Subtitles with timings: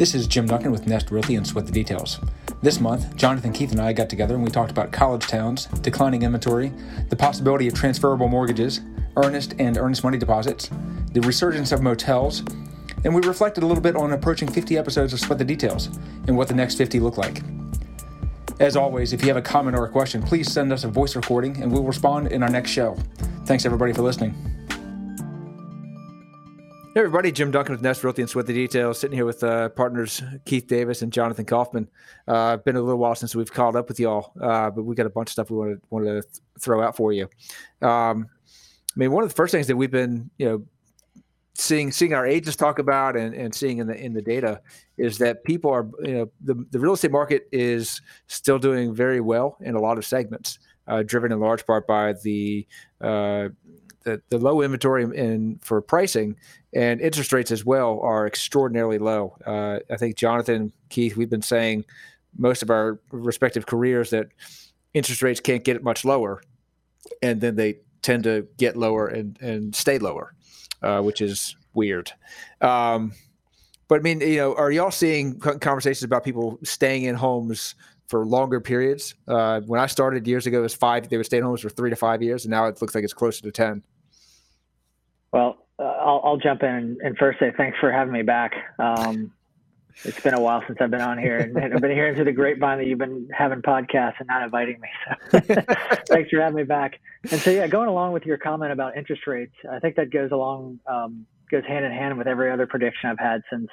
[0.00, 2.20] This is Jim Duncan with Nest Realty and Sweat the Details.
[2.62, 6.22] This month, Jonathan Keith and I got together and we talked about college towns, declining
[6.22, 6.72] inventory,
[7.10, 8.80] the possibility of transferable mortgages,
[9.18, 10.70] earnest and earnest money deposits,
[11.12, 12.42] the resurgence of motels,
[13.04, 15.88] and we reflected a little bit on approaching 50 episodes of Sweat the Details
[16.26, 17.42] and what the next 50 look like.
[18.58, 21.14] As always, if you have a comment or a question, please send us a voice
[21.14, 22.96] recording and we'll respond in our next show.
[23.44, 24.59] Thanks everybody for listening.
[26.92, 29.68] Hey everybody, Jim Duncan with Nest Realty and Sweat the Details, sitting here with uh,
[29.68, 31.88] partners Keith Davis and Jonathan Kaufman.
[32.26, 35.06] Uh, been a little while since we've called up with y'all, uh, but we got
[35.06, 37.28] a bunch of stuff we wanted, wanted to th- throw out for you.
[37.80, 40.66] Um, I mean, one of the first things that we've been, you know,
[41.54, 44.60] seeing seeing our agents talk about and, and seeing in the in the data
[44.98, 49.20] is that people are, you know, the, the real estate market is still doing very
[49.20, 52.66] well in a lot of segments, uh, driven in large part by the
[53.00, 53.48] uh,
[54.02, 56.36] the, the low inventory in for pricing
[56.72, 59.36] and interest rates as well are extraordinarily low.
[59.44, 61.84] Uh, I think Jonathan Keith, we've been saying
[62.36, 64.28] most of our respective careers that
[64.94, 66.42] interest rates can't get much lower,
[67.22, 70.34] and then they tend to get lower and and stay lower,
[70.82, 72.12] uh, which is weird.
[72.60, 73.12] Um,
[73.88, 77.74] but I mean, you know, are y'all seeing conversations about people staying in homes
[78.06, 79.16] for longer periods?
[79.26, 81.08] Uh, when I started years ago, it was five.
[81.08, 83.02] They would stay in homes for three to five years, and now it looks like
[83.02, 83.82] it's closer to ten.
[85.32, 88.52] Well, uh, I'll, I'll, jump in and first say thanks for having me back.
[88.78, 89.32] Um,
[90.04, 92.32] it's been a while since I've been on here, and I've been hearing through the
[92.32, 94.88] grapevine that you've been having podcasts and not inviting me.
[95.30, 95.40] So
[96.08, 97.00] thanks for having me back.
[97.30, 100.30] And so, yeah, going along with your comment about interest rates, I think that goes
[100.32, 103.68] along um, goes hand in hand with every other prediction I've had since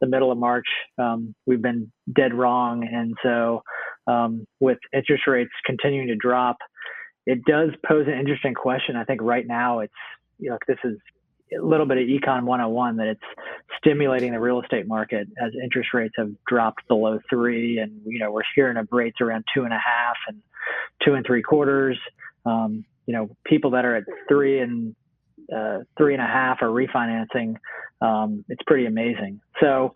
[0.00, 0.66] the middle of March.
[0.98, 3.62] Um, we've been dead wrong, and so
[4.06, 6.56] um, with interest rates continuing to drop,
[7.26, 8.96] it does pose an interesting question.
[8.96, 9.92] I think right now it's
[10.40, 10.96] you know, this is
[11.58, 13.20] a little bit of econ 101 that it's
[13.78, 18.30] stimulating the real estate market as interest rates have dropped below three and you know
[18.30, 20.40] we're hearing of rates around two and a half and
[21.04, 21.98] two and three quarters.
[22.46, 24.94] Um, you know people that are at three and
[25.54, 27.56] uh, three and a half are refinancing.
[28.00, 29.40] Um, it's pretty amazing.
[29.60, 29.94] So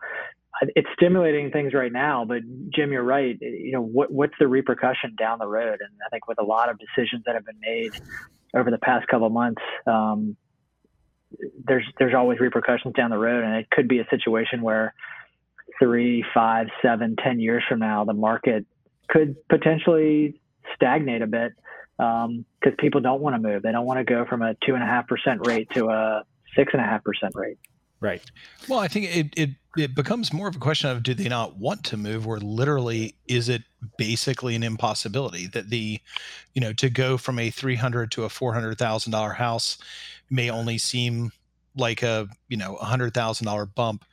[0.76, 2.38] it's stimulating things right now but
[2.74, 3.36] jim you're right.
[3.40, 5.80] You know what, what's the repercussion down the road?
[5.80, 7.92] And i think with a lot of decisions that have been made
[8.54, 10.36] over the past couple months, um,
[11.66, 14.94] there's there's always repercussions down the road, and it could be a situation where
[15.78, 18.66] three, five, seven, ten years from now, the market
[19.08, 20.40] could potentially
[20.74, 21.52] stagnate a bit
[21.96, 23.62] because um, people don't want to move.
[23.62, 26.24] They don't want to go from a two and a half percent rate to a
[26.56, 27.58] six and a half percent rate.
[28.04, 28.30] Right.
[28.68, 31.56] Well, I think it, it it becomes more of a question of do they not
[31.56, 33.62] want to move, or literally is it
[33.96, 35.98] basically an impossibility that the,
[36.52, 39.78] you know, to go from a three hundred to a four hundred thousand dollar house
[40.28, 41.32] may only seem
[41.76, 44.04] like a you know a hundred thousand dollar bump,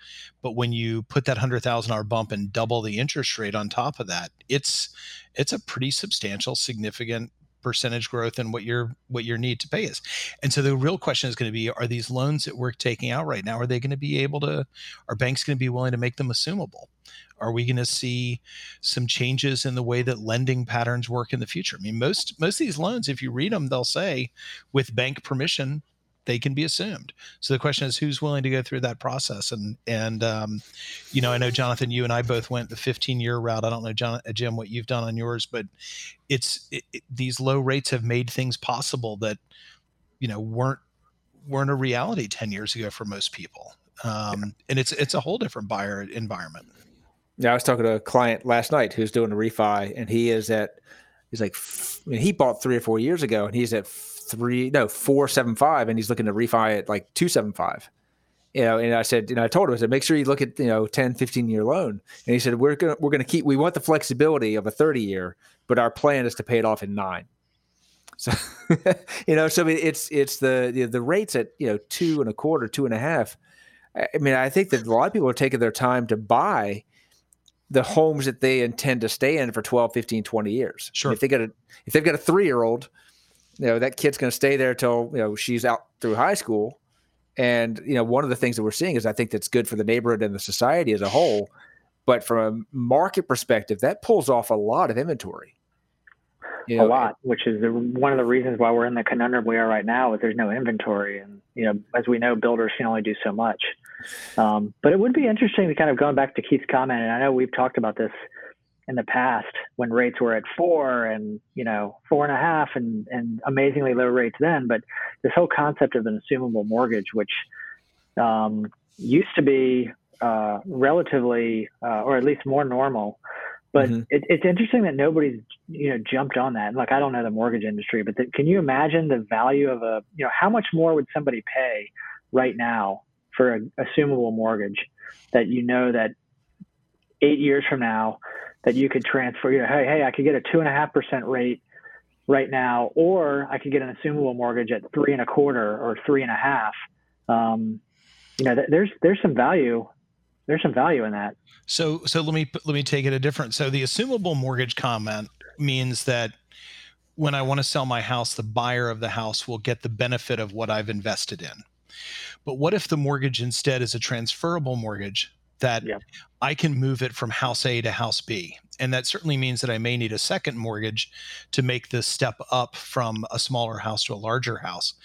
[0.42, 3.68] but when you put that hundred thousand dollar bump and double the interest rate on
[3.68, 4.88] top of that, it's
[5.36, 7.30] it's a pretty substantial, significant
[7.62, 10.02] percentage growth and what your what your need to pay is.
[10.42, 13.12] And so the real question is going to be are these loans that we're taking
[13.12, 14.66] out right now are they going to be able to
[15.08, 16.86] are banks going to be willing to make them assumable?
[17.40, 18.40] Are we going to see
[18.82, 21.78] some changes in the way that lending patterns work in the future?
[21.80, 24.32] I mean most most of these loans if you read them they'll say
[24.74, 25.82] with bank permission
[26.26, 27.14] they can be assumed.
[27.40, 29.52] So the question is, who's willing to go through that process?
[29.52, 30.62] And and um,
[31.12, 33.64] you know, I know Jonathan, you and I both went the 15 year route.
[33.64, 35.66] I don't know, John, uh, Jim, what you've done on yours, but
[36.30, 39.38] it's it, it, these low rates have made things possible that
[40.20, 40.80] you know weren't
[41.48, 43.74] weren't a reality 10 years ago for most people.
[44.04, 44.52] Um, yeah.
[44.70, 46.68] And it's it's a whole different buyer environment.
[47.38, 50.30] Yeah, I was talking to a client last night who's doing a refi, and he
[50.30, 50.76] is at
[51.32, 51.56] he's like
[52.10, 53.88] he bought three or four years ago, and he's at
[54.32, 57.90] three, no, four seven five, and he's looking to refi at like two seven five.
[58.54, 60.26] You know, and I said, you know, I told him, I said, make sure you
[60.26, 62.02] look at, you know, 10, 15 year loan.
[62.28, 64.68] And he said, we're going to, we're going to keep, we want the flexibility of
[64.68, 65.38] a 30 year,
[65.68, 67.26] but our plan is to pay it off in nine.
[68.18, 68.34] So,
[69.28, 72.34] you know, so it's, it's the, the, the rates at, you know, two and a
[72.34, 73.38] quarter, two and a half.
[73.96, 76.84] I mean, I think that a lot of people are taking their time to buy
[77.70, 80.92] the homes that they intend to stay in for 12, 15, 20 years.
[80.94, 81.14] Sure.
[81.14, 81.52] If they got a,
[81.86, 82.90] if they've got a three year old
[83.58, 86.34] you know that kid's going to stay there till you know she's out through high
[86.34, 86.80] school.
[87.38, 89.66] And you know one of the things that we're seeing is i think that's good
[89.66, 91.50] for the neighborhood and the society as a whole.
[92.06, 95.56] But from a market perspective that pulls off a lot of inventory.
[96.68, 99.04] You know, a lot which is the, one of the reasons why we're in the
[99.04, 101.20] conundrum we are right now is there's no inventory.
[101.20, 103.62] And you know as we know builders can only do so much.
[104.36, 107.12] Um, but it would be interesting to kind of going back to keith's comment and
[107.12, 108.12] i know we've talked about this
[108.92, 109.48] in the past
[109.78, 113.94] when rates were at four and you know four and a half and and amazingly
[113.96, 114.82] low rates then but
[115.24, 117.32] this whole concept of an assumable mortgage which
[118.20, 119.92] um, used to be
[120.22, 123.20] uh, relatively, uh, or at least more normal.
[123.74, 124.06] But Mhm.
[124.10, 126.68] it, it's interesting that nobody's you know jumped on that.
[126.70, 129.70] And like I don't know the mortgage industry, but the, can you imagine the value
[129.70, 131.90] of a you know how much more would somebody pay
[132.32, 133.04] right now
[133.36, 134.86] for an assumable mortgage
[135.32, 136.12] that you know that
[137.22, 138.20] eight years from now
[138.64, 139.52] that you could transfer?
[139.52, 141.62] You know, hey, hey, I could get a two and a half percent rate
[142.28, 145.98] right now, or I could get an assumable mortgage at three and a quarter or
[146.06, 146.74] three and a half.
[147.28, 147.80] Um,
[148.38, 149.88] you know, th- there's there's some value.
[150.48, 151.36] There's some value in that.
[151.66, 153.54] So so let me let me take it a different.
[153.54, 156.32] So the assumable mortgage comment means that
[157.16, 159.90] when I want to sell my house, the buyer of the house will get the
[159.90, 161.64] benefit of what I've invested in.
[162.46, 165.32] But what if the mortgage instead is a transferable mortgage
[165.62, 165.98] that Yeah.
[166.42, 168.58] I can move it from house A to house B?
[168.80, 171.12] And that certainly means that I may need a second mortgage
[171.52, 174.96] to make this step up from a smaller house to a larger house,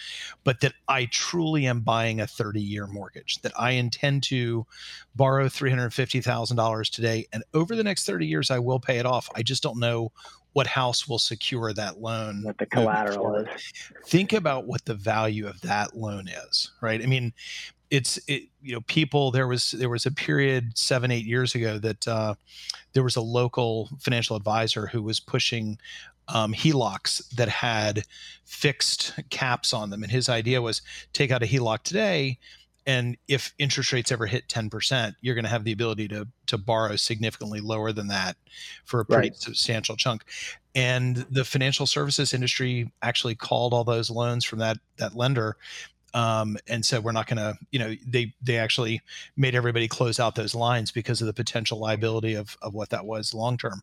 [0.45, 4.67] but that I truly am buying a 30 year mortgage, that I intend to
[5.15, 7.27] borrow $350,000 today.
[7.35, 9.29] And over the next 30 years, I will pay it off.
[9.35, 10.11] I just don't know
[10.55, 12.43] what house will secure that loan.
[12.43, 13.73] What the collateral is.
[14.07, 17.03] Think about what the value of that loan is, right?
[17.03, 17.35] I mean,
[17.91, 21.79] it's it, you know people there was there was a period seven eight years ago
[21.79, 22.35] that uh,
[22.93, 25.79] there was a local financial advisor who was pushing
[26.29, 28.03] um, HELOCs that had
[28.45, 32.39] fixed caps on them, and his idea was take out a HELOC today,
[32.85, 36.27] and if interest rates ever hit ten percent, you're going to have the ability to
[36.47, 38.37] to borrow significantly lower than that
[38.85, 39.37] for a pretty Right.
[39.37, 40.25] substantial chunk.
[40.75, 45.57] And the financial services industry actually called all those loans from that that lender
[46.15, 49.01] um, and said we're not going to you know they they actually
[49.37, 53.05] made everybody close out those lines because of the potential liability of of what that
[53.05, 53.83] was long term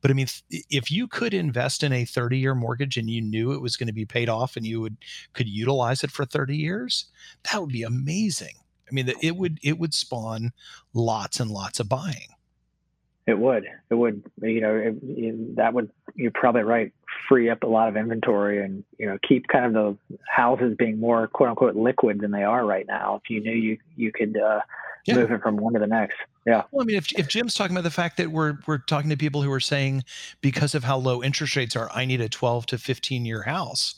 [0.00, 3.52] but i mean if you could invest in a 30 year mortgage and you knew
[3.52, 4.96] it was going to be paid off and you would
[5.32, 7.06] could utilize it for 30 years
[7.50, 8.54] that would be amazing
[8.88, 10.52] i mean it would it would spawn
[10.94, 12.28] lots and lots of buying
[13.26, 13.64] It would.
[13.88, 14.24] It would.
[14.40, 15.90] You know, it, it- that would.
[16.16, 16.92] You're probably right.
[17.28, 20.98] Free up a lot of inventory and you know keep kind of the houses being
[21.00, 23.20] more quote unquote liquid than they are right now.
[23.22, 24.60] If you knew you you could uh,
[25.06, 25.16] Yeah.
[25.16, 26.16] move it from one to the next.
[26.46, 26.64] Yeah.
[26.72, 29.16] Well, I mean, if, if Jim's talking about the fact that we're we're talking to
[29.16, 30.02] people who are saying
[30.40, 33.94] because of how low interest rates are, I need a 12 to 15 year house,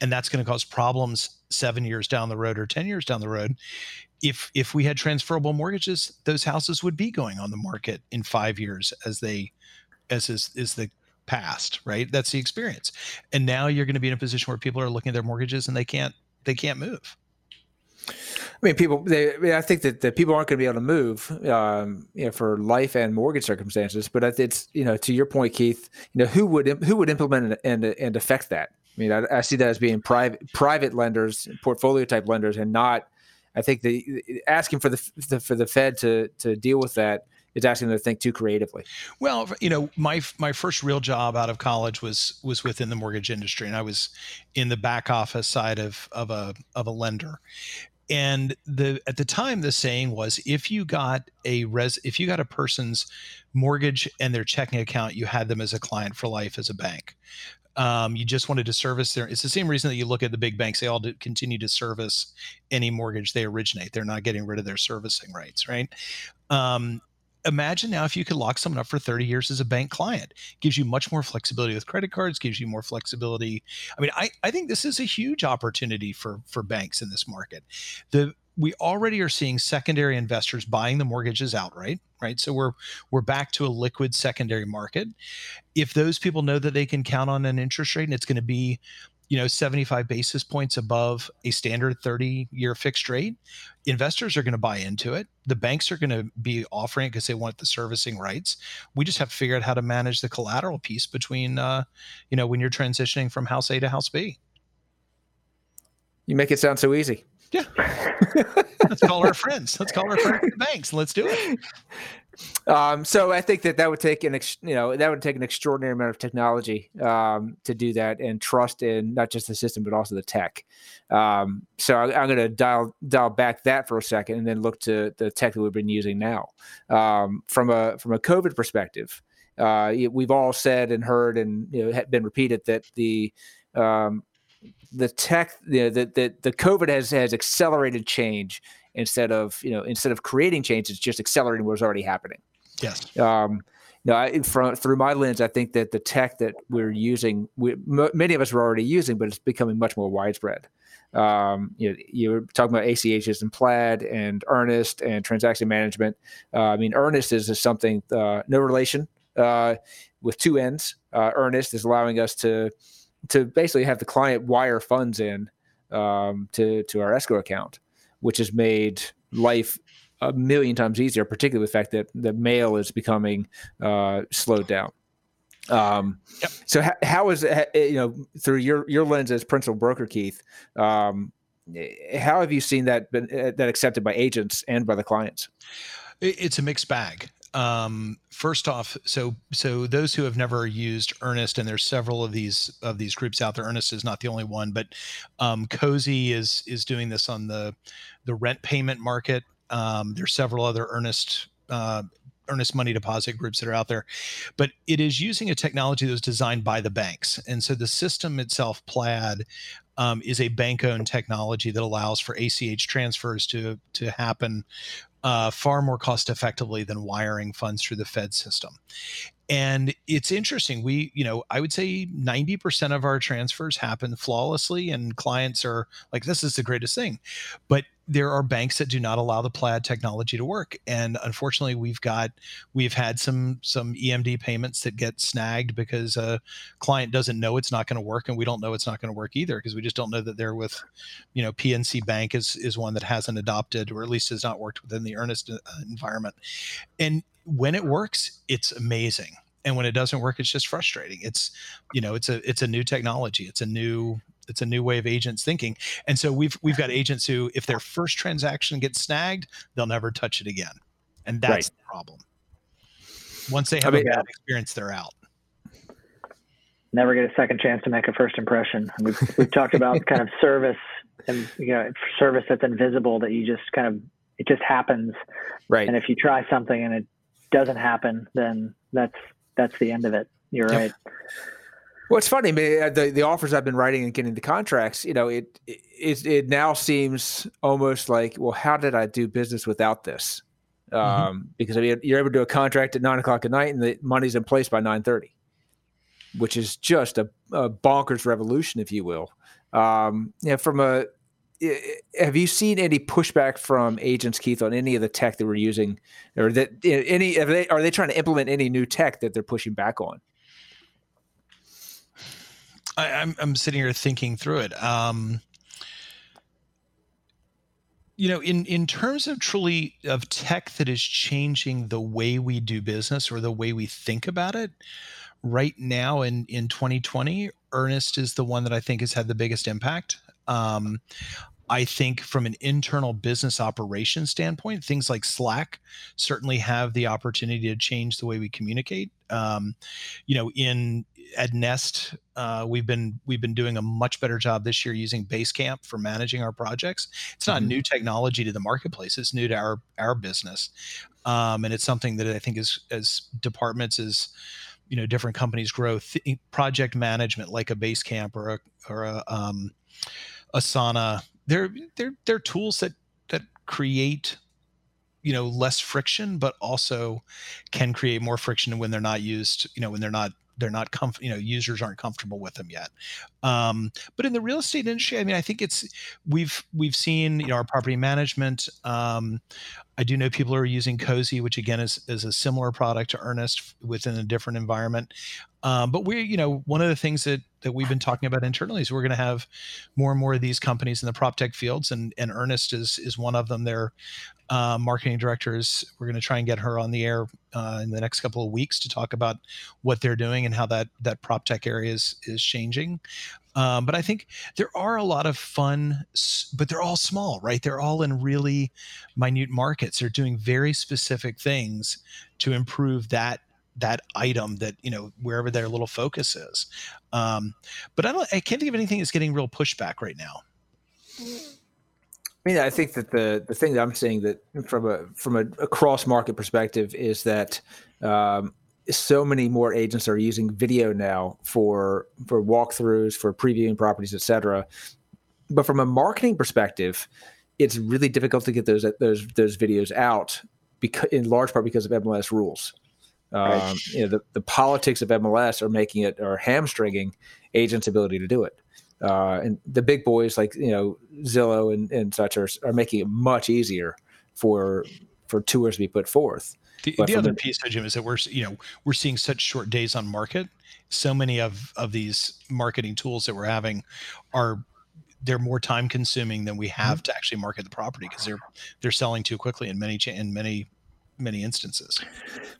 [0.00, 3.20] and that's going to cause problems seven years down the road or 10 years down
[3.20, 3.56] the road.
[4.22, 8.22] If if we had transferable mortgages, those houses would be going on the market in
[8.22, 9.52] five years as they
[10.08, 10.90] as is is the
[11.32, 12.12] past, right?
[12.12, 12.92] That's the experience.
[13.32, 15.22] And now you're going to be in a position where people are looking at their
[15.22, 16.14] mortgages and they can't
[16.44, 17.16] they can't move.
[18.06, 18.12] I
[18.60, 19.02] mean, people.
[19.02, 22.26] They, I, think that the people aren't going to be able to move, um, you
[22.26, 24.08] know, for life and mortgage circumstances.
[24.08, 25.88] But it's you know, to your point, Keith.
[26.12, 28.70] You know, who would who would implement and and, and affect that?
[28.70, 32.72] I mean, I, I see that as being private private lenders, portfolio type lenders, and
[32.72, 33.08] not.
[33.54, 37.26] I think the asking for the, the for the Fed to to deal with that
[37.54, 38.84] is asking them to think too creatively.
[39.20, 42.96] Well, you know, my my first real job out of college was was within the
[42.96, 44.08] mortgage industry, and I was
[44.54, 47.40] in the back office side of of a of a lender.
[48.10, 52.26] And the at the time, the saying was, if you got a res, if you
[52.26, 53.06] got a person's
[53.54, 56.74] mortgage and their checking account, you had them as a client for life as a
[56.74, 57.16] bank.
[57.76, 59.26] Um, you just wanted to service their.
[59.26, 61.58] It's the same reason that you look at the big banks; they all do, continue
[61.58, 62.34] to service
[62.70, 63.92] any mortgage they originate.
[63.92, 65.88] They're not getting rid of their servicing rights, right?
[66.50, 67.00] Um,
[67.44, 70.34] imagine now if you could lock someone up for 30 years as a bank client.
[70.60, 73.62] Gives you much more flexibility with credit cards gives you more flexibility.
[73.96, 77.26] I mean i, I think this is a huge opportunity for for banks in this
[77.28, 77.64] market.
[78.10, 82.40] The we already are seeing secondary investors buying the mortgages outright right?
[82.40, 82.72] So we're
[83.10, 85.08] we're back to a liquid secondary market.
[85.74, 88.36] If those people know that they can count on an interest rate and it's going
[88.36, 88.78] to be
[89.32, 93.34] you know 75 basis points above a standard 30 year fixed rate
[93.86, 95.26] investors are going to buy into it.
[95.46, 98.58] The banks are going to be offering it because they want the servicing rights.
[98.94, 101.84] We just have to figure out how to manage the collateral piece between uh,
[102.28, 104.36] you know when you're transitioning from house a to house b.
[106.26, 107.24] You make it sound so easy.
[107.52, 107.64] yeah.
[108.86, 109.80] Let's call our friends.
[109.80, 110.92] Let's call our friends at the banks.
[110.92, 111.58] Let's do it
[112.66, 115.36] Um, so I think that that would take an ex, you know that would take
[115.36, 119.54] an extraordinary amount of technology um, to do that and trust in not just the
[119.54, 120.64] system but also the tech.
[121.10, 124.62] Um, so I, I'm going to dial dial back that for a second and then
[124.62, 126.48] look to the tech that we've been using now
[126.88, 129.22] um, from a from a COVID perspective.
[129.58, 133.32] Uh, we've all said and heard and you know been repeated that the
[133.74, 134.22] um,
[134.92, 138.62] the tech you know, the, the the COVID has has accelerated change
[138.94, 142.40] instead of you know instead of creating change it's just accelerating what's already happening
[142.82, 143.60] yes um
[144.04, 147.72] no I, from through my lens i think that the tech that we're using we,
[147.72, 150.68] m- many of us are already using but it's becoming much more widespread
[151.14, 156.16] Um, you know, you're talking about ACHs and Plaid and Earnnest and transaction management.
[156.54, 159.06] Uh, I mean, Earnnest is, is something uh, no relation
[159.36, 159.74] uh,
[160.22, 160.96] with two ends.
[161.12, 162.70] Uh, Earnnest is allowing us to
[163.28, 165.50] to basically have the client wire funds in
[165.90, 167.78] um, to to our escrow account,
[168.22, 169.78] which has made life
[170.22, 173.46] a million times easier, particularly the fact that the mail is becoming
[173.82, 174.92] uh, slowed down.
[175.68, 176.50] Um, yep.
[176.66, 180.40] So how, how is it, you know through your your lens as principal broker, Keith?
[180.76, 181.32] Um,
[182.16, 185.48] how have you seen that been that accepted by agents and by the clients?
[186.20, 187.30] It's a mixed bag.
[187.54, 192.32] Um, first off, so so those who have never used Earnnest, and there's several of
[192.32, 193.64] these of these groups out there.
[193.64, 194.86] Earnnest is not the only one, but
[195.38, 197.74] um, Cozy is is doing this on the
[198.24, 199.44] the rent payment market.
[199.70, 202.02] Um, there's several other Earnest uh,
[202.48, 204.04] earnest money deposit groups that are out there
[204.56, 207.86] but it is using a technology that was designed by the banks and so the
[207.86, 209.46] system itself plaid
[209.96, 214.64] um, is a bank owned technology that allows for ach transfers to to happen
[215.24, 218.76] uh, far more cost effectively than wiring funds through the Fed system.
[219.48, 220.82] And it's interesting.
[220.82, 225.88] We, you know, I would say 90% of our transfers happen flawlessly, and clients are
[226.12, 227.18] like, this is the greatest thing.
[227.68, 231.74] But there are banks that do not allow the plaid technology to work and unfortunately
[231.74, 232.30] we've got
[232.74, 236.40] we've had some some emd payments that get snagged because a
[236.80, 239.08] client doesn't know it's not going to work and we don't know it's not going
[239.08, 240.82] to work either because we just don't know that they're with
[241.32, 244.58] you know pnc bank is is one that hasn't adopted or at least has not
[244.58, 245.58] worked within the earnnest uh,
[245.88, 246.34] environment
[246.98, 249.34] and when it works it's amazing
[249.64, 251.50] and when it doesn't work it's just frustrating it's
[251.92, 254.98] you know it's a it's a new technology it's a new it's a new way
[254.98, 255.76] of agents thinking.
[256.06, 260.10] And so we've we've got agents who, if their first transaction gets snagged, they'll never
[260.10, 260.74] touch it again,
[261.26, 261.64] and that's right.
[261.64, 262.18] the problem.
[263.50, 265.14] Once they have I mean, a bad experience, they're out.
[266.92, 268.92] Never get a second chance to make a first impression.
[269.00, 270.76] We've we've talked about kind of service
[271.26, 274.00] and you know service that's invisible that you just kind of
[274.38, 275.14] it just happens.
[275.68, 275.88] Right.
[275.88, 277.06] And if you try something and it
[277.52, 279.14] doesn't happen, then that's
[279.56, 280.28] that's the end of it.
[280.50, 280.80] You're yep.
[280.80, 280.92] right.
[282.10, 282.50] Well, it's funny.
[282.50, 285.58] I mean, The the offers I've been writing and getting the contracts, you know, it
[285.66, 290.42] it it now seems almost like, well, how did I do business without this?
[290.92, 291.22] Mm-hmm.
[291.22, 293.72] Um, because I mean, you're able to do a contract at nine o'clock at night,
[293.72, 295.34] and the money's in place by nine thirty,
[296.36, 299.30] which is just a, a, bonkers revolution, if you will.
[299.72, 301.06] Um, yeah, from a
[302.18, 305.54] have you seen any pushback from agents, Keith, on any of the tech that we're
[305.54, 305.98] using,
[306.36, 309.42] or that any are they are they trying to implement any new tech that they're
[309.42, 310.20] pushing back on?
[312.96, 314.82] I, am I'm, I'm sitting here thinking through it.
[314.82, 315.40] Um,
[318.16, 322.60] you know, in in terms of truly of tech that is changing the way we
[322.60, 324.70] do business or the way we think about it,
[325.42, 329.34] right now in in 2020, Earnnest is the one that I think has had the
[329.34, 330.18] biggest impact.
[330.48, 331.00] Um,
[331.68, 335.80] I think from an internal business operation standpoint, things like Slack
[336.16, 339.10] certainly have the opportunity to change the way we communicate.
[339.30, 339.74] Um,
[340.26, 341.04] you know, in
[341.36, 345.24] at Nest, uh, we've been we've been doing a much better job this year using
[345.24, 347.08] Basecamp for managing our projects.
[347.34, 347.68] It's not mm-hmm.
[347.68, 350.70] new technology to the marketplace; it's new to our our business,
[351.24, 354.28] um, and it's something that I think is as departments as
[354.88, 359.24] you know different companies grow, th- project management like a Basecamp or a or a
[359.28, 359.72] um,
[360.54, 362.92] Asana they're they're they're tools that
[363.28, 364.36] that create
[365.22, 367.22] you know less friction but also
[367.70, 370.90] can create more friction when they're not used you know when they're not they're not
[370.90, 372.90] comf- you know users aren't comfortable with them yet
[373.42, 375.88] um, but in the real estate industry i mean i think it's
[376.28, 379.40] we've we've seen you know our property management um,
[379.98, 383.18] I do know people are using Cozy, which again is, is a similar product to
[383.18, 385.12] Earnnest within a different environment.
[385.62, 388.42] Um, but we, you know, one of the things that that we've been talking about
[388.42, 389.46] internally is we're going to have
[389.94, 392.98] more and more of these companies in the prop tech fields, and and Earnnest is
[392.98, 393.64] is one of them.
[393.64, 393.92] Their
[394.50, 397.90] uh, marketing directors, we're going to try and get her on the air uh, in
[397.90, 399.36] the next couple of weeks to talk about
[399.82, 402.98] what they're doing and how that that prop tech area is is changing.
[403.54, 406.04] Um, but I think there are a lot of fun,
[406.56, 407.62] but they're all small, right?
[407.62, 408.72] They're all in really
[409.16, 409.98] minute markets.
[409.98, 411.98] They're doing very specific things
[412.38, 413.40] to improve that
[413.76, 416.66] that item that you know wherever their little focus is.
[417.12, 417.54] Um,
[417.96, 418.28] but I don't.
[418.32, 420.42] I can't think of anything that's getting real pushback right now.
[422.44, 425.36] I mean, I think that the the thing that I'm seeing that from a from
[425.36, 427.60] a, a cross market perspective is that
[428.02, 428.54] um,
[428.90, 434.66] so many more agents are using video now for for walkthroughs, for previewing properties, etc.
[435.50, 437.08] But from a marketing perspective,
[437.58, 440.40] it's really difficult to get those those those videos out
[440.80, 442.72] because in large part because of MLS rules.
[443.32, 447.14] Um, you know, the, the politics of MLS are making it or hamstringing
[447.54, 448.60] agents' ability to do it.
[449.02, 453.00] uh, and the big boys like you know Zillow and, and such are, are making
[453.00, 453.96] it much easier
[454.34, 454.84] for
[455.28, 456.54] for tours to be put forth.
[456.82, 459.70] The, the other the, piece, Jim, is that we're you know we're seeing such short
[459.70, 460.48] days on market.
[460.88, 463.84] So many of of these marketing tools that we're having
[464.32, 464.64] are
[465.24, 467.02] they're more time consuming than we have mm-hmm.
[467.02, 468.40] to actually market the property because they're
[468.80, 470.68] they're selling too quickly in many in many
[471.18, 472.00] many instances.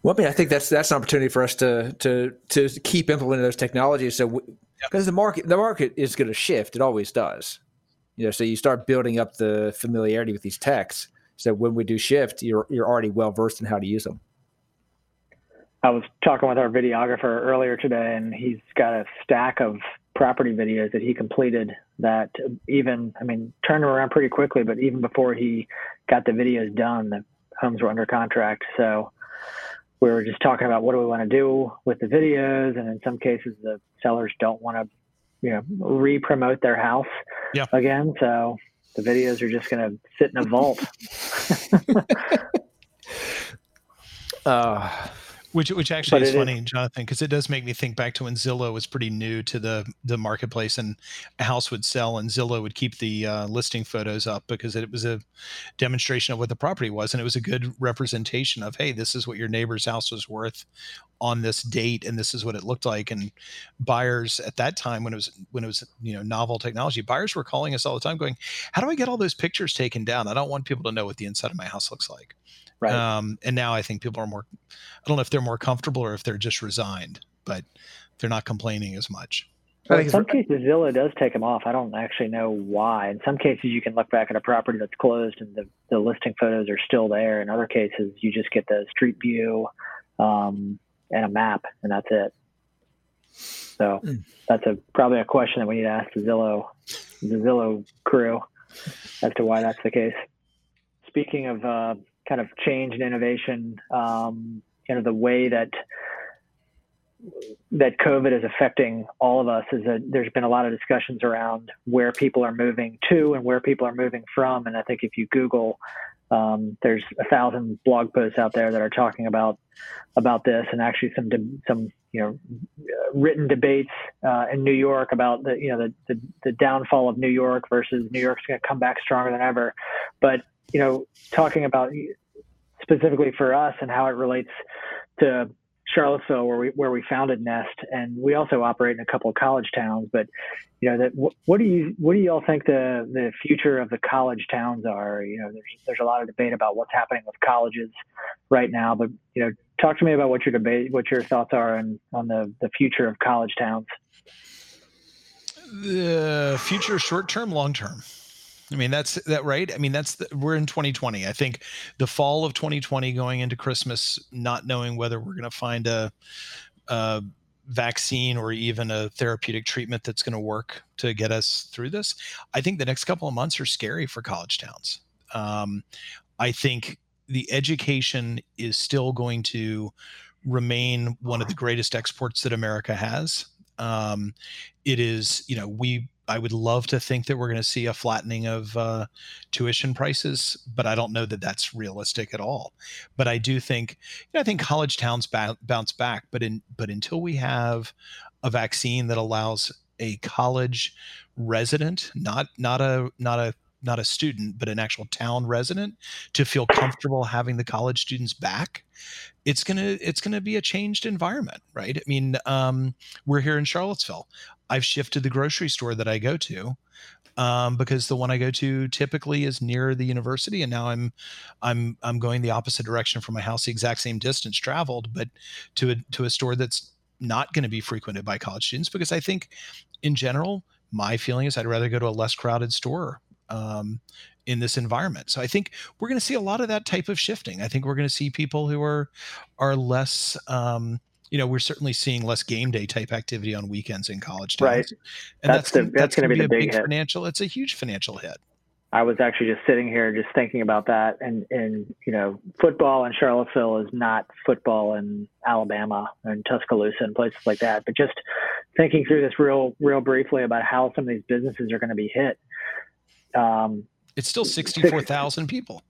[0.03, 3.11] Well, I mean, I think that's that's an opportunity for us to to to keep
[3.11, 4.17] implementing those technologies.
[4.17, 4.41] So,
[4.81, 7.59] because the market the market is going to shift, it always does.
[8.17, 11.09] You know, so you start building up the familiarity with these techs.
[11.43, 14.21] So when we do shift, you're you're already well versed in how to use them.
[15.83, 19.79] I was talking with our videographer earlier today, and he's got a stack of
[20.15, 22.31] property videos that he completed that
[22.69, 25.67] even, I mean, turned around pretty quickly, but even before he
[26.09, 27.25] got the videos done, the
[27.61, 28.63] homes were under contract.
[28.77, 29.11] So
[29.99, 32.79] we were just talking about what do we want to do with the videos.
[32.79, 34.89] And in some cases, the sellers don't want to,
[35.41, 37.07] you know, re promote their house
[37.55, 37.67] yeah.
[37.73, 38.15] again.
[38.21, 38.57] So
[38.95, 40.81] the videos are just going to sit in a vault.
[44.47, 45.09] uh,
[45.53, 46.65] which which actually but is funny, is.
[46.65, 49.59] Jonathan, because it does make me think back to when Zillow was pretty new to
[49.59, 50.97] the the marketplace, and
[51.39, 54.91] a house would sell, and Zillow would keep the uh, listing photos up because it
[54.91, 55.21] was a
[55.77, 59.15] demonstration of what the property was, and it was a good representation of, hey, this
[59.15, 60.65] is what your neighbor's house was worth
[61.23, 63.11] on this date, and this is what it looked like.
[63.11, 63.31] And
[63.81, 67.35] buyers at that time, when it was when it was you know novel technology, buyers
[67.35, 68.37] were calling us all the time, going,
[68.73, 70.27] "How do I get all those pictures taken down?
[70.27, 72.35] I don't want people to know what the inside of my house looks like."
[72.81, 72.93] Right.
[72.93, 76.03] Um, and now I think people are more, I don't know if they're more comfortable
[76.03, 77.65] or if they're just resigned, but
[78.19, 79.49] they're not complaining as much.
[79.89, 81.63] Well, in some cases, Zillow does take them off.
[81.65, 83.11] I don't actually know why.
[83.11, 86.01] In some cases, you can look back at a property that's closed and the, the
[86.01, 87.41] listing photos are still there.
[87.41, 89.69] In other cases, you just get the street view
[90.19, 90.81] um,
[91.13, 92.35] and a map, and that's it.
[93.33, 94.23] So mm.
[94.49, 96.69] that's a probably a question that we need to ask the Zillow,
[97.21, 98.41] the Zillow crew,
[99.23, 100.15] as to why that's the case.
[101.07, 101.95] Speaking of uh,
[102.29, 105.71] kind of change and innovation, um, you know, the way that
[107.71, 111.23] that COVID is affecting all of us is that there's been a lot of discussions
[111.23, 114.67] around where people are moving to and where people are moving from.
[114.67, 115.79] And I think if you Google,
[116.33, 119.59] um, there's a thousand blog posts out there that are talking about
[120.17, 121.29] about this, and actually some
[121.69, 122.39] some you know
[123.13, 123.91] written debates
[124.27, 127.69] uh, in New York about the you know the, the, the downfall of New York
[127.69, 129.75] versus New York's going to come back stronger than ever.
[130.21, 130.43] But
[130.73, 131.93] you know, talking about
[132.81, 134.51] specifically for us and how it relates
[135.21, 135.51] to
[135.93, 139.37] Charlottesville, where we where we founded Nest, and we also operate in a couple of
[139.37, 140.09] college towns.
[140.13, 140.27] But
[140.81, 143.79] you know, that what, what do you what do you all think the the future
[143.79, 145.23] of the college towns are?
[145.23, 147.91] You know, there's there's a lot of debate about what's happening with colleges
[148.51, 148.95] right now.
[148.95, 152.01] But you know, talk to me about what your debate, what your thoughts are on
[152.13, 153.87] on the the future of college towns.
[155.73, 158.03] The future, short term, long term.
[158.73, 159.73] I mean, that's that right.
[159.73, 161.27] I mean, that's the, we're in 2020.
[161.27, 161.63] I think
[161.99, 166.13] the fall of 2020, going into Christmas, not knowing whether we're going to find a,
[166.89, 167.23] a
[167.69, 172.15] vaccine or even a therapeutic treatment that's going to work to get us through this.
[172.55, 175.01] I think the next couple of months are scary for college towns.
[175.35, 175.83] Um,
[176.39, 179.93] I think the education is still going to
[180.45, 183.47] remain one of the greatest exports that America has.
[183.79, 184.35] Um,
[184.85, 187.87] it is, you know, we I would love to think that we're going to see
[187.87, 189.07] a flattening of uh,
[189.51, 192.73] tuition prices, but I don't know that that's realistic at all.
[193.17, 196.63] But I do think, you know, I think college towns ba- bounce back, but in
[196.77, 197.93] but until we have
[198.43, 200.95] a vaccine that allows a college
[201.37, 205.95] resident, not not a not a not a student, but an actual town resident
[206.35, 208.85] to feel comfortable having the college students back,
[209.45, 211.97] it's gonna it's gonna be a changed environment, right?
[211.97, 212.95] I mean, um,
[213.27, 214.29] we're here in Charlottesville.
[214.73, 216.75] I've shifted the grocery store that I go to
[217.37, 221.13] um, because the one I go to typically is near the university, and now I'm
[221.61, 225.29] I'm I'm going the opposite direction from my house, the exact same distance traveled, but
[225.75, 229.13] to a to a store that's not going to be frequented by college students because
[229.13, 229.51] I think,
[230.03, 234.01] in general, my feeling is I'd rather go to a less crowded store um,
[234.47, 235.29] in this environment.
[235.29, 237.61] So I think we're going to see a lot of that type of shifting.
[237.61, 239.11] I think we're going to see people who are
[239.59, 240.35] are less.
[240.49, 240.99] Um,
[241.33, 244.69] you know, we're certainly seeing less game day type activity on weekends in college towns,
[244.69, 244.93] right?
[245.43, 247.25] And that's that's, the, that's, going to be, be, the big, big financial.
[247.25, 248.37] It's a huge financial hit.
[248.93, 253.07] I was actually just sitting here just thinking about that, and and you know, football
[253.07, 257.87] in Charlottesville is not football in Alabama and Tuscaloosa and places like that.
[257.87, 258.13] But just
[258.77, 261.97] thinking through this real real briefly about how some of these businesses are going to
[261.97, 262.39] be hit.
[263.35, 263.85] Um,
[264.17, 265.83] it's still 64,000 people.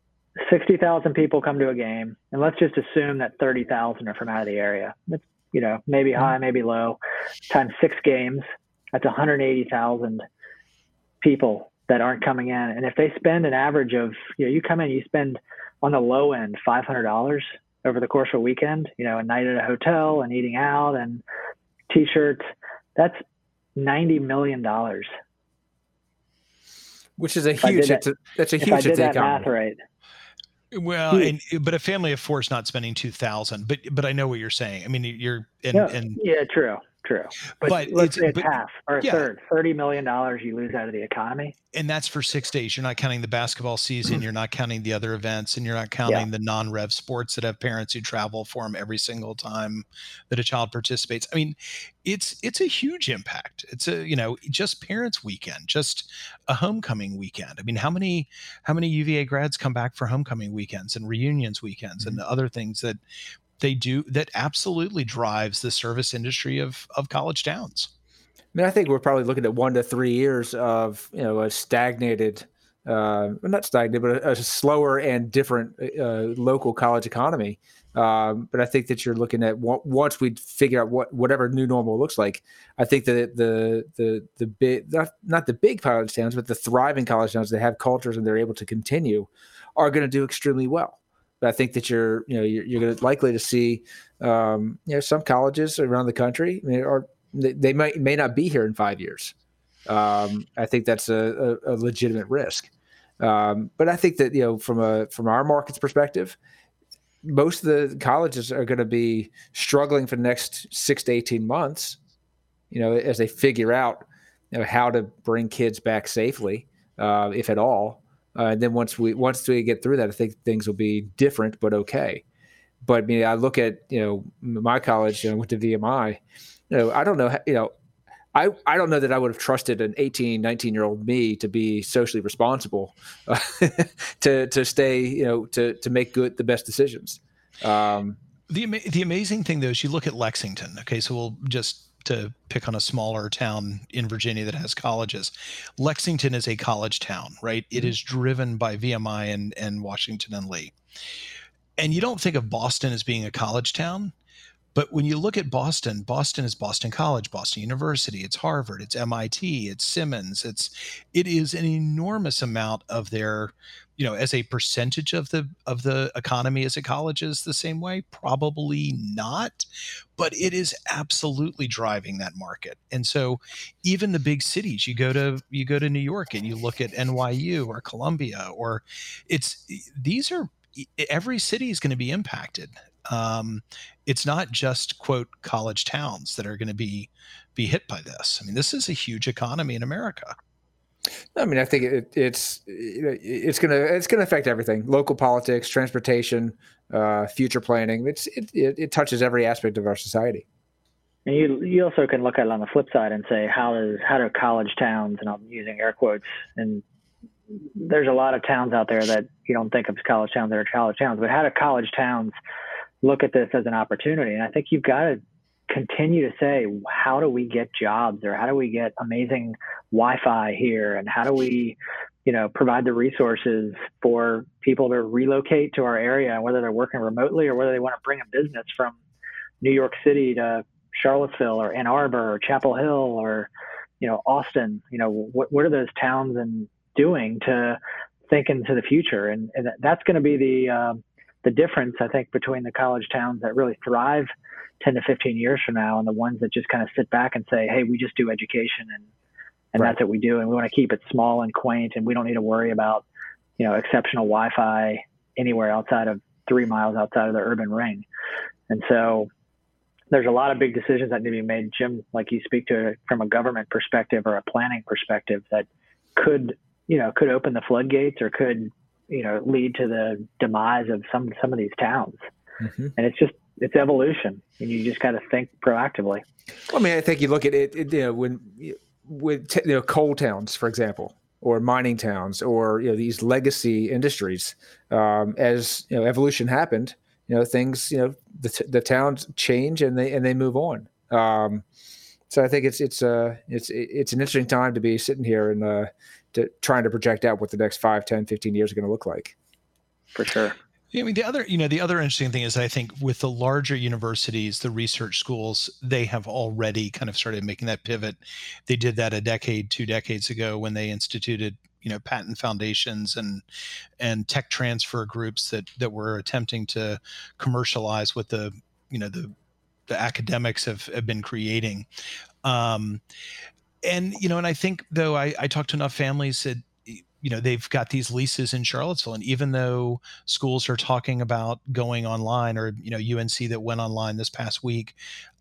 [0.50, 4.42] 60,000 people come to a game, and let's just assume that 30,000 are from out
[4.42, 4.94] of the area.
[5.10, 6.98] It's, you know, maybe high, maybe low,
[7.50, 8.42] times six games.
[8.92, 10.22] That's 180,000
[11.22, 12.56] people that aren't coming in.
[12.56, 15.38] And if they spend an average of, you know, you come in, you spend
[15.82, 17.40] on the low end $500
[17.84, 20.56] over the course of a weekend, you know, a night at a hotel and eating
[20.56, 21.22] out and
[21.92, 22.44] t-shirts,
[22.96, 23.16] that's
[23.76, 24.64] $90 million.
[27.16, 29.76] Which is a huge, that, a, that's a huge, if I did that math right.
[30.74, 31.22] Well, hmm.
[31.22, 34.38] and, but a family of four is not spending 2000, but, but I know what
[34.38, 34.84] you're saying.
[34.84, 36.78] I mean, you're, and, yeah, and yeah, true.
[37.04, 37.24] True.
[37.60, 39.10] But, but let's say it's but, half or a yeah.
[39.10, 39.40] third.
[39.50, 40.04] $30 million
[40.40, 41.56] you lose out of the economy.
[41.74, 42.76] And that's for six days.
[42.76, 44.16] You're not counting the basketball season.
[44.16, 44.22] Mm-hmm.
[44.22, 45.56] You're not counting the other events.
[45.56, 46.30] And you're not counting yeah.
[46.30, 49.84] the non rev sports that have parents who travel for them every single time
[50.28, 51.26] that a child participates.
[51.32, 51.56] I mean,
[52.04, 53.64] it's it's a huge impact.
[53.70, 56.10] It's a, you know, just parents weekend, just
[56.48, 57.54] a homecoming weekend.
[57.58, 58.28] I mean, how many
[58.64, 62.18] how many UVA grads come back for homecoming weekends and reunions weekends mm-hmm.
[62.18, 62.96] and other things that
[63.62, 67.88] they do that absolutely drives the service industry of of college towns.
[68.38, 71.40] I mean, I think we're probably looking at one to three years of you know
[71.40, 72.44] a stagnated,
[72.86, 77.58] uh, not stagnated, but a, a slower and different uh, local college economy.
[77.94, 81.66] Um, but I think that you're looking at once we figure out what whatever new
[81.66, 82.42] normal looks like.
[82.78, 86.54] I think that the the the big not, not the big college towns, but the
[86.54, 89.26] thriving college towns that have cultures and they're able to continue
[89.76, 90.98] are going to do extremely well.
[91.42, 93.82] But I think that you're, you know, you're, you're going to likely to see,
[94.20, 98.14] um, you know, some colleges around the country, I mean, are they, they might may
[98.14, 99.34] not be here in five years.
[99.88, 102.70] Um, I think that's a, a, a legitimate risk.
[103.18, 106.36] Um, but I think that you know, from a from our market's perspective,
[107.24, 111.44] most of the colleges are going to be struggling for the next six to eighteen
[111.44, 111.96] months.
[112.70, 114.04] You know, as they figure out
[114.52, 118.01] you know, how to bring kids back safely, uh, if at all.
[118.38, 121.02] Uh, and then once we once we get through that, I think things will be
[121.16, 122.24] different, but okay.
[122.84, 126.18] But I mean, I look at you know my college, you know, went to VMI.
[126.68, 127.72] You know, I don't know, you know,
[128.34, 131.36] I, I don't know that I would have trusted an 18, 19 year old me
[131.36, 132.96] to be socially responsible,
[134.20, 137.20] to to stay, you know, to to make good the best decisions.
[137.62, 138.16] Um,
[138.48, 140.76] the the amazing thing though is you look at Lexington.
[140.80, 145.32] Okay, so we'll just to pick on a smaller town in Virginia that has colleges.
[145.78, 147.64] Lexington is a college town, right?
[147.70, 147.88] It mm-hmm.
[147.88, 150.72] is driven by VMI and, and Washington and Lee.
[151.78, 154.12] And you don't think of Boston as being a college town,
[154.74, 158.96] but when you look at Boston, Boston is Boston College, Boston University, it's Harvard, it's
[158.96, 160.70] MIT, it's Simmons, it's
[161.12, 163.52] it is an enormous amount of their,
[164.02, 167.54] you know, as a percentage of the of the economy as a college is the
[167.54, 169.64] same way, probably not,
[170.16, 172.78] but it is absolutely driving that market.
[172.90, 173.38] And so
[173.84, 176.80] even the big cities, you go to you go to New York and you look
[176.80, 178.82] at NYU or Columbia or
[179.28, 179.64] it's
[179.96, 180.48] these are
[181.08, 182.70] every city is going to be impacted
[183.08, 183.62] um,
[184.06, 187.08] it's not just quote college towns that are going to be
[187.54, 188.40] be hit by this.
[188.42, 190.34] I mean, this is a huge economy in America.
[191.36, 196.52] I mean, I think it, it's it's gonna it's gonna affect everything: local politics, transportation,
[196.92, 198.06] uh, future planning.
[198.06, 200.46] It's it, it, it touches every aspect of our society.
[201.26, 203.94] And you you also can look at it on the flip side and say how
[204.06, 206.24] how do college towns and I'm using air quotes
[206.56, 206.82] and
[207.74, 210.50] there's a lot of towns out there that you don't think of as college towns
[210.50, 212.32] that are college towns, but how do college towns
[213.02, 214.32] look at this as an opportunity.
[214.32, 215.20] And I think you've got to
[215.72, 219.54] continue to say, how do we get jobs or how do we get amazing
[219.90, 220.96] Wi-Fi here?
[220.96, 221.76] And how do we,
[222.24, 227.00] you know, provide the resources for people to relocate to our area, whether they're working
[227.00, 228.94] remotely or whether they want to bring a business from
[229.60, 232.86] New York City to Charlottesville or Ann Arbor or Chapel Hill
[233.18, 233.48] or,
[233.98, 237.78] you know, Austin, you know, what, what are those towns and doing to
[238.28, 239.28] think into the future?
[239.28, 241.04] And, and that's going to be the, um,
[241.44, 244.26] the difference, I think, between the college towns that really thrive
[244.82, 247.34] 10 to 15 years from now and the ones that just kind of sit back
[247.34, 249.04] and say, hey, we just do education and,
[249.72, 249.90] and right.
[249.90, 250.40] that's what we do.
[250.40, 252.70] And we want to keep it small and quaint and we don't need to worry
[252.70, 253.04] about,
[253.58, 255.04] you know, exceptional Wi Fi
[255.36, 258.04] anywhere outside of three miles outside of the urban ring.
[258.68, 259.28] And so
[260.10, 262.66] there's a lot of big decisions that need to be made, Jim, like you speak
[262.66, 265.66] to from a government perspective or a planning perspective that
[266.14, 268.70] could, you know, could open the floodgates or could
[269.08, 272.16] you know lead to the demise of some some of these towns.
[272.60, 272.88] Mm-hmm.
[272.96, 276.20] and it's just it's evolution and you just got to think proactively.
[276.70, 278.40] Well, i mean i think you look at it, it you know when
[279.08, 283.22] with t- you know coal towns for example or mining towns or you know these
[283.22, 284.54] legacy industries
[284.90, 286.94] um, as you know evolution happened
[287.28, 290.56] you know things you know the, t- the towns change and they and they move
[290.56, 290.88] on.
[291.10, 291.62] Um,
[292.28, 295.50] so I think it's it's uh it's it's an interesting time to be sitting here
[295.50, 295.86] and uh,
[296.34, 298.90] to, trying to project out what the next 5, 10, 15 years are going to
[298.90, 299.36] look like.
[300.06, 300.54] For sure.
[300.94, 303.30] I mean, the other, you know, the other interesting thing is I think with the
[303.30, 308.16] larger universities, the research schools, they have already kind of started making that pivot.
[308.66, 313.16] They did that a decade, two decades ago when they instituted, you know, patent foundations
[313.16, 313.42] and
[314.00, 317.00] and tech transfer groups that that were attempting to
[317.38, 318.52] commercialize what the,
[318.90, 319.32] you know, the
[319.86, 321.86] the academics have, have been creating.
[322.44, 323.00] Um,
[323.84, 326.58] and you know, and I think though I, I talked to enough families that
[327.22, 331.60] you know they've got these leases in Charlottesville, and even though schools are talking about
[331.70, 334.94] going online, or you know UNC that went online this past week,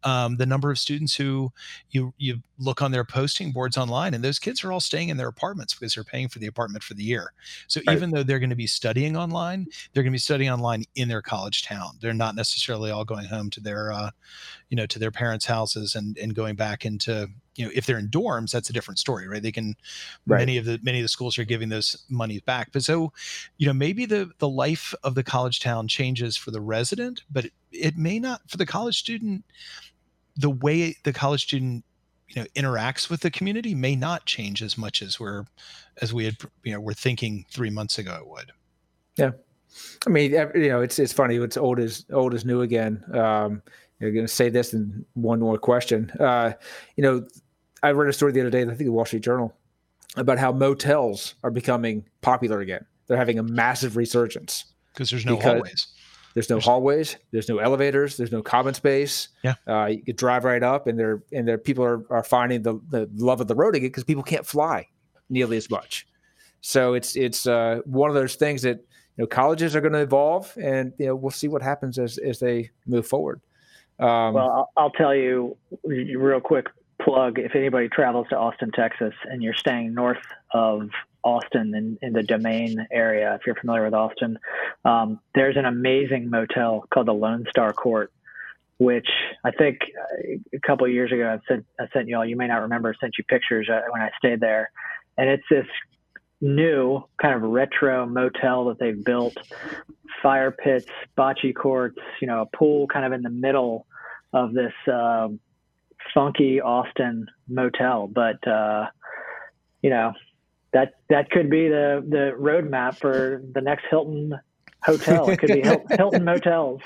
[0.04, 1.52] um, the number of students who
[1.90, 5.18] you you look on their posting boards online, and those kids are all staying in
[5.18, 7.34] their apartments because they're paying for the apartment for the year.
[7.68, 7.98] So right.
[7.98, 11.08] even though they're going to be studying online, they're going to be studying online in
[11.08, 11.98] their college town.
[12.00, 14.12] They're not necessarily all going home to their uh,
[14.70, 17.98] you know to their parents' houses and and going back into you know if they're
[17.98, 19.44] in dorms that's a different story right?
[19.44, 19.76] They can
[20.26, 20.40] right.
[20.40, 22.72] many of the many of the schools are giving those monies back.
[22.72, 23.12] But so
[23.58, 27.46] you know maybe the the life of the college town changes for the resident but
[27.46, 29.44] it, it may not for the college student
[30.38, 31.84] the way the college student
[32.30, 35.46] you know interacts with the community may not change as much as we're
[36.02, 38.52] as we had you know we're thinking three months ago it would.
[39.18, 39.32] Yeah.
[40.06, 43.04] I mean you know it's it's funny it's old as old as new again.
[43.14, 43.62] Um
[44.02, 46.12] you're going to say this in one more question.
[46.20, 46.54] Uh,
[46.96, 47.28] you know,
[47.84, 49.54] I read a story the other day, I think the Wall Street Journal,
[50.16, 52.86] about how motels are becoming popular again.
[53.08, 55.88] They're having a massive resurgence because there's no hallways.
[56.34, 57.18] There's no there's, hallways.
[57.32, 58.18] There's no elevators.
[58.18, 59.30] There's no common space.
[59.44, 62.62] Yeah, uh, you could drive right up, and they're and they're people are, are finding
[62.62, 64.88] the, the love of the road again because people can't fly
[65.30, 66.08] nearly as much.
[66.62, 70.00] So it's it's uh, one of those things that you know colleges are going to
[70.00, 73.42] evolve, and you know we'll see what happens as as they move forward.
[74.02, 76.68] Um, well, I'll, I'll tell you real quick
[77.02, 80.22] plug if anybody travels to Austin, Texas, and you're staying north
[80.54, 80.90] of
[81.24, 84.40] Austin in, in the Domain area, if you're familiar with Austin,
[84.86, 88.12] um, there's an amazing motel called the Lone Star Court,
[88.80, 89.08] which
[89.44, 92.26] I think uh, a couple of years ago I sent I sent you all.
[92.26, 92.96] You may not remember.
[93.00, 94.72] Sent you pictures uh, when I stayed there,
[95.18, 95.68] and it's this
[96.42, 99.38] new kind of retro motel that they've built,
[100.24, 103.86] fire pits, bocce courts, you know, a pool kind of in the middle
[104.34, 104.74] of this.
[104.88, 105.40] Um,
[106.14, 108.88] funky Austin motel, but uh,
[109.82, 110.14] you know
[110.74, 114.34] that that could be the the roadmap for the next Hilton
[114.84, 115.30] hotel.
[115.30, 115.62] It could be
[115.96, 116.82] Hilton Motels.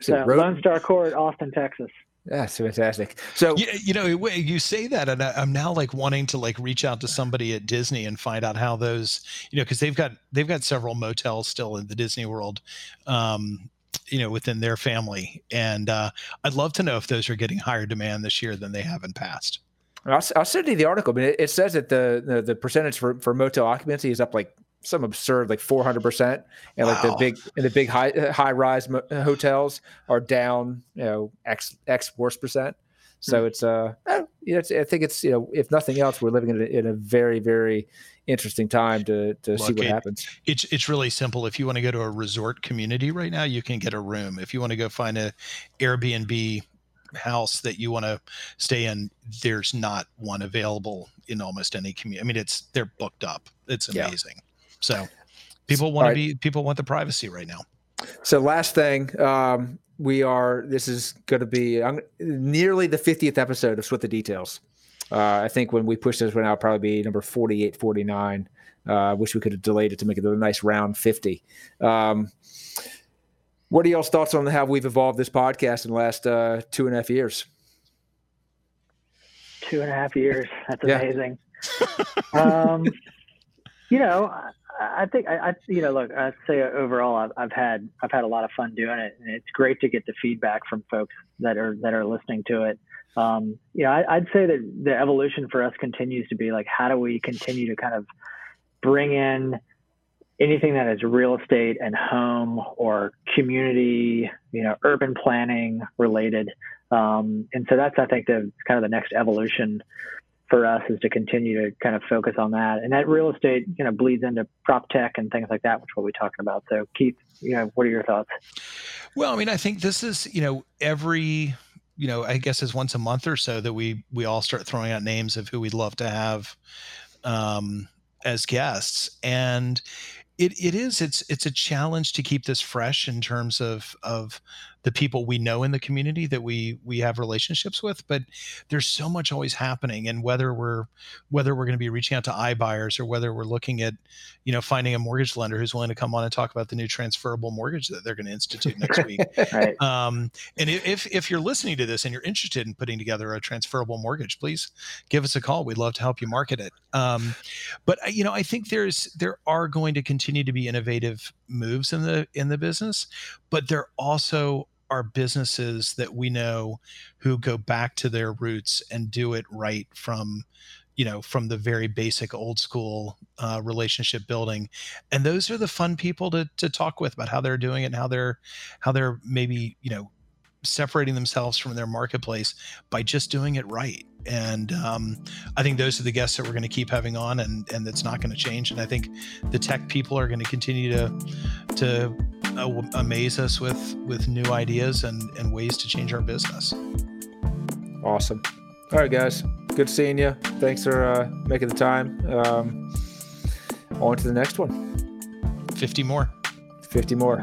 [0.00, 1.90] So Lone Star Court, Austin, Texas.
[2.26, 3.18] That's fantastic.
[3.34, 6.84] So you, you know, you say that, and I'm now like wanting to like reach
[6.84, 10.12] out to somebody at Disney and find out how those, you know, because they've got
[10.30, 12.60] they've got several motels still in the Disney World,
[13.06, 13.70] um,
[14.08, 16.10] you know within their family and uh,
[16.44, 19.04] i'd love to know if those are getting higher demand this year than they have
[19.04, 19.60] in past
[20.06, 22.98] i'll, I'll send you the article but it, it says that the, the, the percentage
[22.98, 26.42] for, for motel occupancy is up like some absurd like 400%
[26.76, 26.92] and wow.
[26.92, 31.32] like the big and the big high high rise mo- hotels are down you know
[31.44, 32.76] x x worse percent
[33.20, 33.46] so mm-hmm.
[33.46, 33.92] it's uh
[34.42, 36.64] you know, it's, i think it's you know if nothing else we're living in a,
[36.64, 37.86] in a very very
[38.30, 40.26] interesting time to to Look, see what it, happens.
[40.46, 41.46] It's it's really simple.
[41.46, 44.00] If you want to go to a resort community right now, you can get a
[44.00, 44.38] room.
[44.38, 45.32] If you want to go find a
[45.80, 46.62] Airbnb
[47.14, 48.20] house that you want to
[48.56, 49.10] stay in,
[49.42, 52.24] there's not one available in almost any community.
[52.24, 53.48] I mean, it's they're booked up.
[53.68, 54.34] It's amazing.
[54.36, 54.76] Yeah.
[54.80, 55.08] So
[55.66, 56.10] people want right.
[56.10, 57.60] to be people want the privacy right now.
[58.22, 60.64] So last thing, um, we are.
[60.66, 64.60] This is going to be um, nearly the 50th episode of Sweat the Details.
[65.12, 68.48] Uh, I think when we push this one out, probably be number 48, 49.
[68.88, 71.42] Uh, wish we could have delayed it to make it a nice round 50.
[71.82, 72.28] Um,
[73.68, 76.86] what are y'all's thoughts on how we've evolved this podcast in the last uh, two
[76.86, 77.44] and a half years?
[79.60, 80.48] Two and a half years.
[80.66, 81.38] That's amazing.
[82.32, 82.86] um,
[83.90, 84.32] you know,
[84.80, 88.24] I think I, I, you know, look, I'd say overall, I've, I've had I've had
[88.24, 91.14] a lot of fun doing it, and it's great to get the feedback from folks
[91.40, 92.78] that are that are listening to it
[93.16, 96.66] um, you know, I, would say that the evolution for us continues to be like,
[96.66, 98.06] how do we continue to kind of
[98.82, 99.58] bring in
[100.38, 106.50] anything that is real estate and home or community, you know, urban planning related.
[106.90, 109.82] Um, and so that's, I think, the kind of the next evolution
[110.50, 112.78] for us is to continue to kind of focus on that.
[112.82, 115.90] And that real estate, you know, bleeds into prop tech and things like that, which
[115.96, 116.64] we'll be talking about.
[116.68, 118.28] So, Keith, you know, what are your thoughts?
[119.14, 121.54] Well, I mean, I think this is, you know, every
[122.00, 124.66] you know, I guess is once a month or so that we we all start
[124.66, 126.56] throwing out names of who we'd love to have
[127.24, 127.88] um,
[128.24, 129.82] as guests, and
[130.38, 134.40] it it is it's it's a challenge to keep this fresh in terms of of
[134.82, 138.22] the people we know in the community that we we have relationships with but
[138.68, 140.84] there's so much always happening and whether we're
[141.30, 143.94] whether we're going to be reaching out to iBuyers or whether we're looking at
[144.44, 146.76] you know finding a mortgage lender who's willing to come on and talk about the
[146.76, 149.20] new transferable mortgage that they're going to institute next week.
[149.52, 149.80] Right.
[149.80, 153.40] um, and if if you're listening to this and you're interested in putting together a
[153.40, 154.70] transferable mortgage please
[155.08, 155.64] give us a call.
[155.64, 156.72] We'd love to help you market it.
[156.92, 157.34] Um,
[157.84, 161.92] but you know i think there's there are going to continue to be innovative moves
[161.92, 163.06] in the in the business
[163.50, 166.80] but there also are businesses that we know
[167.18, 170.44] who go back to their roots and do it right from
[170.96, 174.68] you know from the very basic old school uh, relationship building.
[175.12, 177.86] And those are the fun people to to talk with about how they're doing it
[177.86, 178.38] and how they're
[178.80, 180.10] how they're maybe you know
[180.62, 182.54] separating themselves from their marketplace
[182.90, 185.16] by just doing it right and um,
[185.56, 187.86] I think those are the guests that we're going to keep having on, and and
[187.86, 188.70] that's not going to change.
[188.70, 189.08] And I think
[189.50, 191.12] the tech people are going to continue to
[191.76, 192.14] to
[192.56, 196.72] uh, amaze us with with new ideas and and ways to change our business.
[198.04, 198.42] Awesome.
[198.92, 199.42] All right, guys.
[199.74, 200.32] Good seeing you.
[200.58, 202.20] Thanks for uh, making the time.
[202.28, 202.92] Um,
[204.00, 205.66] on to the next one.
[205.76, 206.30] Fifty more.
[206.90, 207.38] Fifty more.